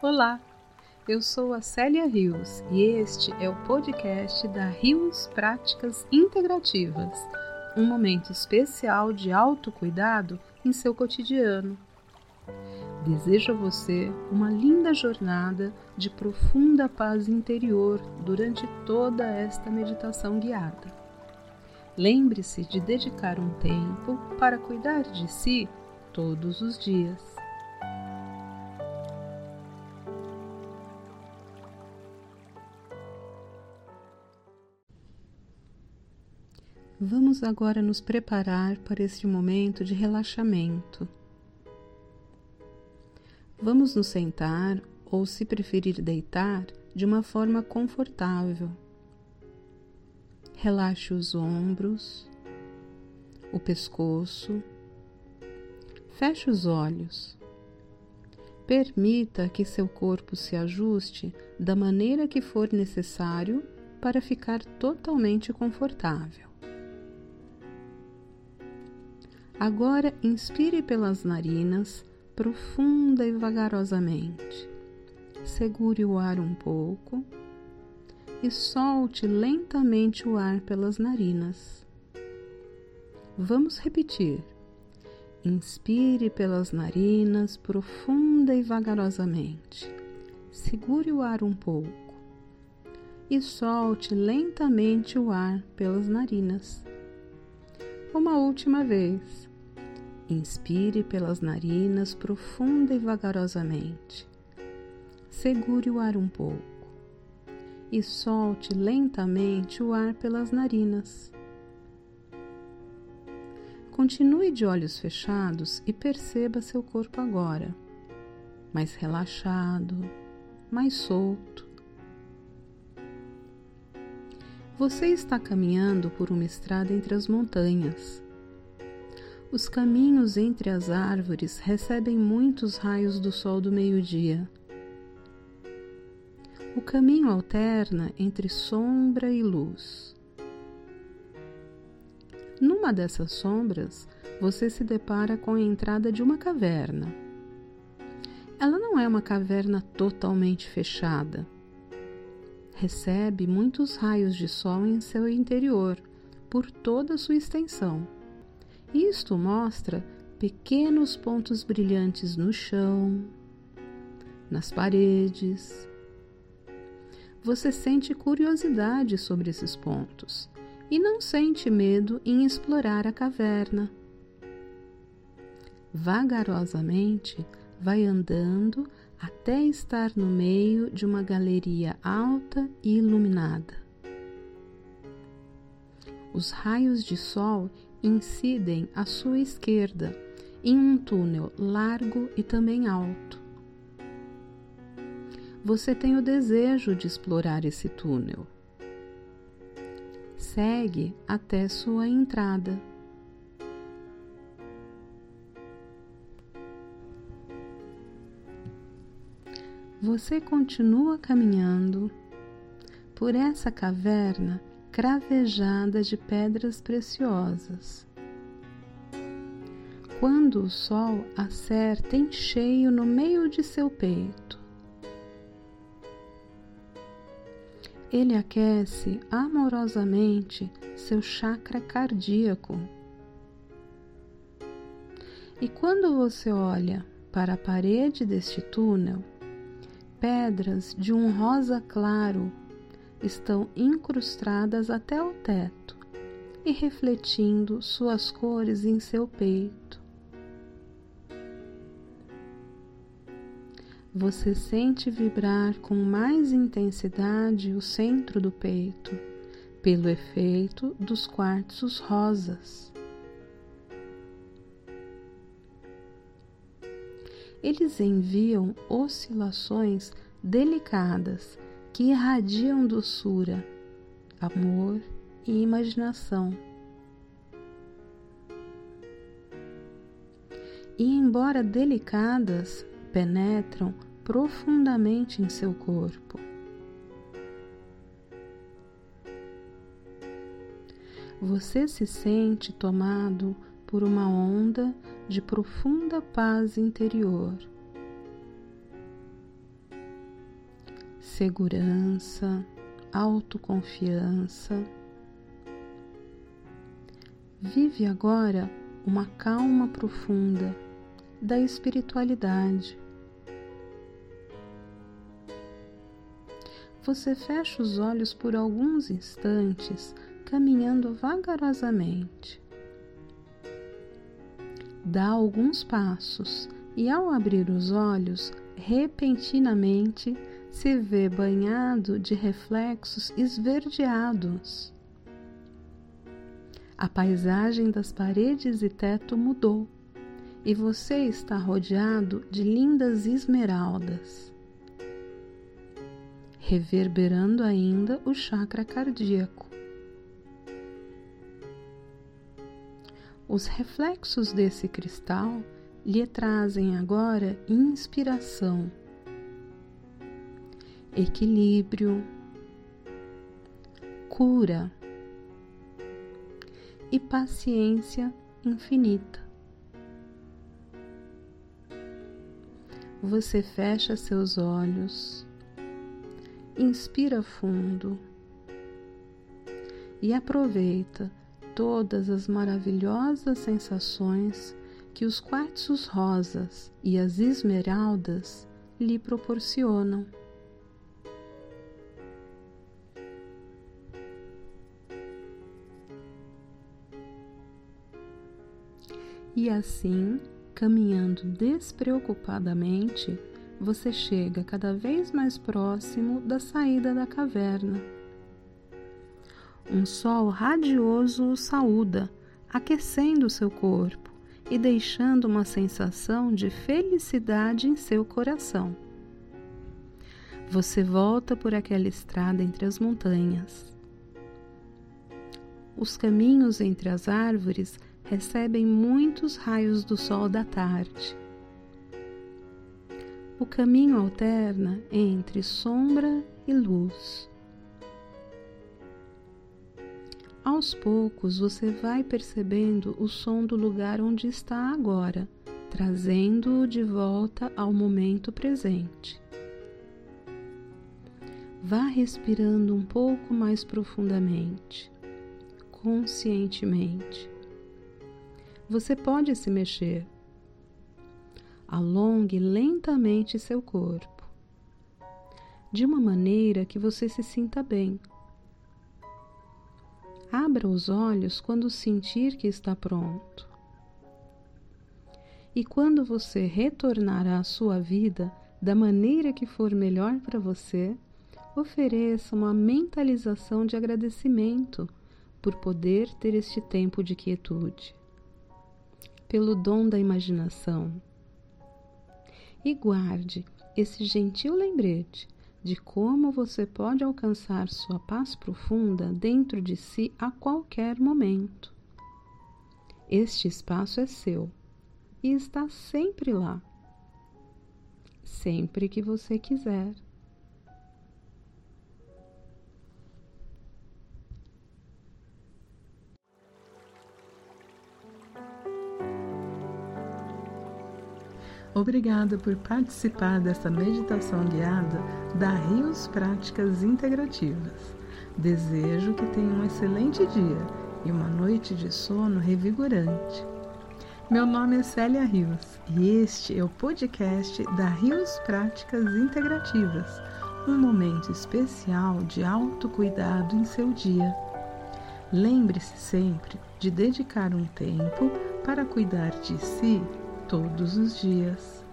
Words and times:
Olá, 0.00 0.40
eu 1.08 1.20
sou 1.20 1.54
a 1.54 1.60
Célia 1.60 2.06
Rios 2.06 2.62
e 2.70 2.82
este 2.82 3.32
é 3.42 3.48
o 3.48 3.56
podcast 3.64 4.46
da 4.48 4.66
Rios 4.66 5.26
Práticas 5.34 6.06
Integrativas, 6.12 7.18
um 7.76 7.84
momento 7.84 8.30
especial 8.32 9.12
de 9.12 9.32
autocuidado 9.32 10.38
em 10.64 10.72
seu 10.72 10.94
cotidiano. 10.94 11.78
Desejo 13.06 13.52
a 13.52 13.56
você 13.56 14.12
uma 14.30 14.50
linda 14.50 14.92
jornada 14.92 15.72
de 15.96 16.10
profunda 16.10 16.88
paz 16.88 17.28
interior 17.28 18.00
durante 18.24 18.66
toda 18.84 19.24
esta 19.24 19.70
meditação 19.70 20.38
guiada. 20.38 20.97
Lembre-se 21.98 22.64
de 22.64 22.78
dedicar 22.78 23.40
um 23.40 23.50
tempo 23.54 24.16
para 24.38 24.56
cuidar 24.56 25.02
de 25.02 25.28
si 25.28 25.68
todos 26.12 26.62
os 26.62 26.78
dias. 26.78 27.20
Vamos 37.00 37.42
agora 37.42 37.82
nos 37.82 38.00
preparar 38.00 38.78
para 38.78 39.02
este 39.02 39.26
momento 39.26 39.82
de 39.82 39.92
relaxamento. 39.92 41.08
Vamos 43.60 43.96
nos 43.96 44.06
sentar 44.06 44.80
ou, 45.04 45.26
se 45.26 45.44
preferir, 45.44 46.00
deitar 46.00 46.64
de 46.94 47.04
uma 47.04 47.24
forma 47.24 47.60
confortável. 47.60 48.70
Relaxe 50.60 51.14
os 51.14 51.36
ombros, 51.36 52.28
o 53.52 53.60
pescoço, 53.60 54.60
feche 56.10 56.50
os 56.50 56.66
olhos. 56.66 57.38
Permita 58.66 59.48
que 59.48 59.64
seu 59.64 59.86
corpo 59.86 60.34
se 60.34 60.56
ajuste 60.56 61.32
da 61.60 61.76
maneira 61.76 62.26
que 62.26 62.40
for 62.40 62.72
necessário 62.72 63.62
para 64.00 64.20
ficar 64.20 64.64
totalmente 64.80 65.52
confortável. 65.52 66.48
Agora 69.60 70.12
inspire 70.24 70.82
pelas 70.82 71.22
narinas, 71.22 72.04
profunda 72.34 73.24
e 73.24 73.30
vagarosamente. 73.30 74.68
Segure 75.44 76.04
o 76.04 76.18
ar 76.18 76.40
um 76.40 76.52
pouco 76.52 77.24
e 78.42 78.50
solte 78.50 79.26
lentamente 79.26 80.28
o 80.28 80.36
ar 80.36 80.60
pelas 80.60 80.96
narinas. 80.98 81.84
Vamos 83.36 83.78
repetir. 83.78 84.42
Inspire 85.44 86.30
pelas 86.30 86.72
narinas, 86.72 87.56
profunda 87.56 88.54
e 88.54 88.62
vagarosamente. 88.62 89.92
Segure 90.52 91.12
o 91.12 91.22
ar 91.22 91.42
um 91.42 91.52
pouco 91.52 92.14
e 93.30 93.40
solte 93.40 94.14
lentamente 94.14 95.18
o 95.18 95.30
ar 95.30 95.62
pelas 95.76 96.08
narinas. 96.08 96.84
Uma 98.14 98.38
última 98.38 98.84
vez. 98.84 99.48
Inspire 100.30 101.02
pelas 101.02 101.40
narinas 101.40 102.14
profunda 102.14 102.94
e 102.94 102.98
vagarosamente. 102.98 104.28
Segure 105.30 105.90
o 105.90 105.98
ar 105.98 106.16
um 106.16 106.28
pouco 106.28 106.77
e 107.90 108.02
solte 108.02 108.74
lentamente 108.74 109.82
o 109.82 109.92
ar 109.92 110.14
pelas 110.14 110.50
narinas. 110.50 111.32
Continue 113.90 114.50
de 114.50 114.64
olhos 114.64 114.98
fechados 114.98 115.82
e 115.86 115.92
perceba 115.92 116.60
seu 116.60 116.82
corpo 116.82 117.20
agora, 117.20 117.74
mais 118.72 118.94
relaxado, 118.94 119.96
mais 120.70 120.94
solto. 120.94 121.66
Você 124.78 125.08
está 125.08 125.38
caminhando 125.38 126.10
por 126.10 126.30
uma 126.30 126.44
estrada 126.44 126.92
entre 126.92 127.14
as 127.14 127.26
montanhas 127.26 128.22
os 129.50 129.66
caminhos 129.66 130.36
entre 130.36 130.68
as 130.68 130.90
árvores 130.90 131.58
recebem 131.58 132.18
muitos 132.18 132.76
raios 132.76 133.18
do 133.18 133.32
sol 133.32 133.62
do 133.62 133.72
meio-dia. 133.72 134.46
O 136.76 136.80
caminho 136.80 137.28
alterna 137.28 138.12
entre 138.18 138.48
sombra 138.48 139.32
e 139.32 139.42
luz. 139.42 140.14
Numa 142.60 142.92
dessas 142.92 143.32
sombras, 143.32 144.08
você 144.40 144.68
se 144.68 144.84
depara 144.84 145.36
com 145.36 145.54
a 145.54 145.60
entrada 145.60 146.12
de 146.12 146.22
uma 146.22 146.36
caverna. 146.36 147.12
Ela 148.58 148.78
não 148.78 148.98
é 148.98 149.06
uma 149.06 149.22
caverna 149.22 149.80
totalmente 149.80 150.68
fechada. 150.68 151.46
Recebe 152.74 153.46
muitos 153.46 153.96
raios 153.96 154.36
de 154.36 154.46
sol 154.46 154.86
em 154.86 155.00
seu 155.00 155.28
interior, 155.28 155.98
por 156.48 156.70
toda 156.70 157.14
a 157.14 157.18
sua 157.18 157.34
extensão. 157.34 158.06
Isto 158.92 159.36
mostra 159.36 160.04
pequenos 160.38 161.16
pontos 161.16 161.64
brilhantes 161.64 162.36
no 162.36 162.52
chão, 162.52 163.24
nas 164.50 164.70
paredes. 164.70 165.87
Você 167.48 167.72
sente 167.72 168.14
curiosidade 168.14 169.16
sobre 169.16 169.48
esses 169.48 169.74
pontos 169.74 170.50
e 170.90 170.98
não 170.98 171.18
sente 171.18 171.70
medo 171.70 172.20
em 172.22 172.44
explorar 172.44 173.06
a 173.06 173.10
caverna. 173.10 173.90
Vagarosamente 175.90 177.38
vai 177.80 178.04
andando 178.04 178.86
até 179.18 179.62
estar 179.62 180.12
no 180.14 180.26
meio 180.26 180.90
de 180.90 181.06
uma 181.06 181.22
galeria 181.22 181.96
alta 182.04 182.68
e 182.82 182.98
iluminada. 182.98 183.82
Os 186.34 186.50
raios 186.50 187.02
de 187.02 187.16
sol 187.16 187.70
incidem 188.02 188.90
à 188.94 189.06
sua 189.06 189.38
esquerda 189.38 190.14
em 190.62 190.76
um 190.76 190.98
túnel 190.98 191.50
largo 191.58 192.28
e 192.36 192.42
também 192.42 192.86
alto. 192.86 193.47
Você 195.68 195.94
tem 195.94 196.16
o 196.16 196.22
desejo 196.22 196.96
de 196.96 197.06
explorar 197.06 197.62
esse 197.62 197.90
túnel. 197.90 198.46
Segue 200.34 201.14
até 201.28 201.68
sua 201.68 202.08
entrada. 202.08 202.80
Você 210.00 210.40
continua 210.40 211.18
caminhando 211.18 212.10
por 213.14 213.34
essa 213.34 213.70
caverna 213.70 214.62
cravejada 214.90 216.02
de 216.02 216.16
pedras 216.16 216.80
preciosas. 216.80 218.06
Quando 220.18 220.62
o 220.62 220.70
sol 220.70 221.26
acerta 221.36 222.16
em 222.16 222.32
cheio 222.32 222.90
no 222.90 223.04
meio 223.04 223.50
de 223.50 223.62
seu 223.62 223.90
peito, 223.90 224.57
ele 228.12 228.34
aquece 228.34 229.20
amorosamente 229.30 230.70
seu 230.96 231.20
chakra 231.20 231.80
cardíaco. 231.80 232.78
E 235.60 235.68
quando 235.68 236.16
você 236.16 236.50
olha 236.50 237.04
para 237.30 237.54
a 237.54 237.58
parede 237.58 238.24
deste 238.24 238.62
túnel, 238.62 239.22
pedras 240.20 240.94
de 240.98 241.12
um 241.12 241.30
rosa 241.30 241.82
claro 241.86 242.50
estão 243.22 243.68
incrustadas 243.76 244.90
até 244.90 245.22
o 245.22 245.34
teto 245.34 245.96
e 246.64 246.72
refletindo 246.72 247.82
suas 247.82 248.30
cores 248.30 248.84
em 248.84 249.00
seu 249.00 249.26
peito. 249.26 249.97
Você 254.14 254.54
sente 254.54 255.10
vibrar 255.10 255.78
com 255.80 255.94
mais 255.94 256.50
intensidade 256.50 257.74
o 257.74 257.80
centro 257.80 258.40
do 258.40 258.50
peito, 258.50 259.14
pelo 259.82 260.08
efeito 260.08 260.96
dos 260.98 261.26
quartzos 261.26 261.98
rosas. 261.98 262.90
Eles 267.62 268.00
enviam 268.00 268.74
oscilações 268.88 270.10
delicadas 270.42 271.58
que 271.92 272.04
irradiam 272.04 272.86
doçura, 272.86 273.62
amor 274.40 275.02
e 275.46 275.62
imaginação. 275.62 276.56
E, 280.96 281.04
embora 281.04 281.62
delicadas, 281.62 282.86
penetram 283.12 283.94
profundamente 284.24 285.42
em 285.42 285.48
seu 285.48 285.72
corpo. 285.74 286.38
você 291.40 291.86
se 291.86 292.06
sente 292.06 292.72
tomado 292.72 293.54
por 293.86 294.02
uma 294.02 294.28
onda 294.28 294.94
de 295.28 295.40
profunda 295.40 296.20
paz 296.20 296.76
interior. 296.76 297.54
Segurança, 301.20 302.64
autoconfiança. 303.12 304.82
Vive 307.60 308.06
agora 308.06 308.70
uma 309.06 309.26
calma 309.26 309.88
profunda 309.88 310.74
da 311.40 311.58
espiritualidade. 311.58 312.98
Você 317.02 317.34
fecha 317.34 317.82
os 317.82 317.98
olhos 317.98 318.34
por 318.34 318.54
alguns 318.54 319.10
instantes 319.10 320.14
caminhando 320.44 321.14
vagarosamente. 321.14 322.60
Dá 325.04 325.26
alguns 325.26 325.82
passos 325.84 326.68
e, 326.96 327.08
ao 327.08 327.30
abrir 327.30 327.70
os 327.70 327.90
olhos, 327.92 328.52
repentinamente 328.76 330.36
se 330.70 330.98
vê 330.98 331.28
banhado 331.28 332.18
de 332.18 332.34
reflexos 332.34 333.32
esverdeados. 333.36 334.92
A 336.96 337.08
paisagem 337.08 337.90
das 337.90 338.12
paredes 338.12 338.82
e 338.82 338.88
teto 338.88 339.36
mudou 339.36 339.88
e 340.64 340.74
você 340.74 341.24
está 341.24 341.56
rodeado 341.56 342.44
de 342.50 342.62
lindas 342.62 343.26
esmeraldas, 343.26 344.52
reverberando 346.58 347.62
ainda 347.62 348.20
o 348.24 348.34
chakra 348.34 348.84
cardíaco. 348.84 349.66
Os 353.48 353.66
reflexos 353.66 354.52
desse 354.52 354.86
cristal 354.86 355.62
lhe 356.04 356.26
trazem 356.26 356.98
agora 356.98 357.58
inspiração, 357.66 358.92
equilíbrio, 361.16 362.22
cura 364.28 364.92
e 367.10 367.18
paciência 367.18 368.32
infinita. 368.64 369.47
Você 373.22 373.62
fecha 373.62 374.16
seus 374.16 374.56
olhos, 374.58 375.44
inspira 376.78 377.42
fundo 377.42 378.16
e 380.22 380.32
aproveita 380.32 381.28
todas 381.74 382.30
as 382.30 382.46
maravilhosas 382.46 383.58
sensações 383.58 384.76
que 385.12 385.24
os 385.24 385.40
quartzos 385.40 386.06
rosas 386.06 386.92
e 387.02 387.18
as 387.18 387.40
esmeraldas 387.40 388.68
lhe 389.00 389.18
proporcionam. 389.18 390.24
E 399.56 399.68
assim, 399.68 400.40
caminhando 400.78 401.42
despreocupadamente, 401.42 403.36
você 403.80 404.12
chega 404.12 404.62
cada 404.62 404.94
vez 404.94 405.32
mais 405.32 405.58
próximo 405.58 406.40
da 406.40 406.60
saída 406.60 407.12
da 407.12 407.26
caverna. 407.26 408.00
Um 409.90 410.06
sol 410.06 410.48
radioso 410.50 411.50
o 411.50 411.56
saúda, 411.56 412.30
aquecendo 412.72 413.50
seu 413.50 413.68
corpo 413.68 414.30
e 414.70 414.78
deixando 414.78 415.46
uma 415.46 415.64
sensação 415.64 416.54
de 416.54 416.70
felicidade 416.70 417.88
em 417.88 417.96
seu 417.96 418.24
coração. 418.24 418.96
Você 420.70 421.02
volta 421.02 421.56
por 421.56 421.74
aquela 421.74 422.06
estrada 422.06 422.62
entre 422.62 422.86
as 422.86 423.00
montanhas. 423.00 423.92
Os 425.96 426.16
caminhos 426.16 426.80
entre 426.80 427.08
as 427.08 427.26
árvores 427.26 427.98
recebem 428.28 428.84
muitos 428.84 429.56
raios 429.56 430.04
do 430.04 430.16
sol 430.16 430.48
da 430.48 430.62
tarde. 430.62 431.36
O 433.58 433.64
caminho 433.64 434.18
alterna 434.18 435.00
entre 435.10 435.62
sombra 435.62 436.44
e 436.66 436.72
luz. 436.72 437.48
Aos 440.62 440.92
poucos 440.92 441.58
você 441.58 441.90
vai 441.90 442.22
percebendo 442.22 443.16
o 443.18 443.26
som 443.26 443.64
do 443.64 443.74
lugar 443.74 444.20
onde 444.20 444.46
está 444.46 444.92
agora, 444.92 445.48
trazendo-o 445.90 446.86
de 446.86 447.02
volta 447.02 447.72
ao 447.74 447.92
momento 447.92 448.52
presente. 448.52 449.40
Vá 451.82 452.02
respirando 452.02 452.94
um 452.94 453.02
pouco 453.02 453.54
mais 453.54 453.82
profundamente, 453.82 455.10
conscientemente. 455.90 457.57
Você 458.88 459.14
pode 459.14 459.54
se 459.54 459.70
mexer. 459.70 460.26
Alongue 461.86 462.58
lentamente 462.58 463.58
seu 463.58 463.80
corpo, 463.80 464.44
de 465.92 466.04
uma 466.04 466.20
maneira 466.20 466.84
que 466.84 466.98
você 466.98 467.28
se 467.28 467.42
sinta 467.42 467.82
bem 467.82 468.20
Abra 470.50 470.88
os 470.88 471.10
olhos 471.10 471.60
quando 471.60 471.90
sentir 471.90 472.56
que 472.56 472.66
está 472.66 472.96
pronto. 472.96 473.68
E 475.74 475.84
quando 475.84 476.24
você 476.24 476.64
retornar 476.64 477.46
à 477.46 477.62
sua 477.62 478.00
vida 478.00 478.50
da 478.80 478.94
maneira 478.94 479.52
que 479.52 479.66
for 479.66 479.94
melhor 479.94 480.40
para 480.40 480.58
você, 480.58 481.14
ofereça 481.76 482.56
uma 482.56 482.72
mentalização 482.72 483.84
de 483.84 483.94
agradecimento 483.94 485.06
por 485.60 485.74
poder 485.76 486.32
ter 486.40 486.54
este 486.54 486.80
tempo 486.80 487.22
de 487.22 487.34
quietude, 487.34 488.14
pelo 489.48 489.74
dom 489.74 490.08
da 490.08 490.18
imaginação. 490.18 491.20
E 492.84 492.94
guarde 492.94 493.64
esse 493.96 494.24
gentil 494.24 494.74
lembrete 494.74 495.48
de 495.82 495.96
como 495.96 496.52
você 496.52 496.84
pode 496.84 497.24
alcançar 497.24 497.88
sua 497.88 498.18
paz 498.18 498.54
profunda 498.54 499.32
dentro 499.32 499.80
de 499.80 499.96
si 499.96 500.32
a 500.38 500.50
qualquer 500.50 501.18
momento. 501.18 501.94
Este 503.28 503.68
espaço 503.68 504.20
é 504.20 504.26
seu 504.26 504.70
e 505.42 505.52
está 505.52 505.88
sempre 505.88 506.52
lá, 506.52 506.82
sempre 508.42 509.08
que 509.08 509.22
você 509.22 509.58
quiser. 509.58 510.14
Obrigada 522.08 522.56
por 522.56 522.74
participar 522.74 523.60
dessa 523.60 523.90
meditação 523.90 524.64
guiada 524.64 525.20
da 525.56 525.68
Rios 525.68 526.26
Práticas 526.28 527.02
Integrativas. 527.02 528.16
Desejo 528.56 529.34
que 529.34 529.44
tenha 529.48 529.68
um 529.68 529.84
excelente 529.84 530.46
dia 530.46 530.86
e 531.26 531.30
uma 531.30 531.48
noite 531.48 531.94
de 531.94 532.10
sono 532.10 532.60
revigorante. 532.60 533.62
Meu 534.50 534.64
nome 534.64 534.96
é 534.96 535.02
Célia 535.02 535.44
Rios 535.44 536.00
e 536.16 536.30
este 536.30 536.78
é 536.78 536.82
o 536.82 536.88
podcast 536.88 537.84
da 537.94 538.08
Rios 538.08 538.58
Práticas 538.64 539.26
Integrativas, 539.36 540.40
um 540.88 540.96
momento 540.96 541.52
especial 541.52 542.38
de 542.44 542.64
autocuidado 542.64 543.76
em 543.76 543.84
seu 543.84 544.14
dia. 544.14 544.56
Lembre-se 545.52 546.16
sempre 546.16 546.80
de 546.98 547.10
dedicar 547.10 547.74
um 547.74 547.84
tempo 547.84 548.50
para 548.82 549.04
cuidar 549.04 549.50
de 549.60 549.76
si 549.76 550.22
todos 550.68 551.16
os 551.16 551.40
dias. 551.40 552.07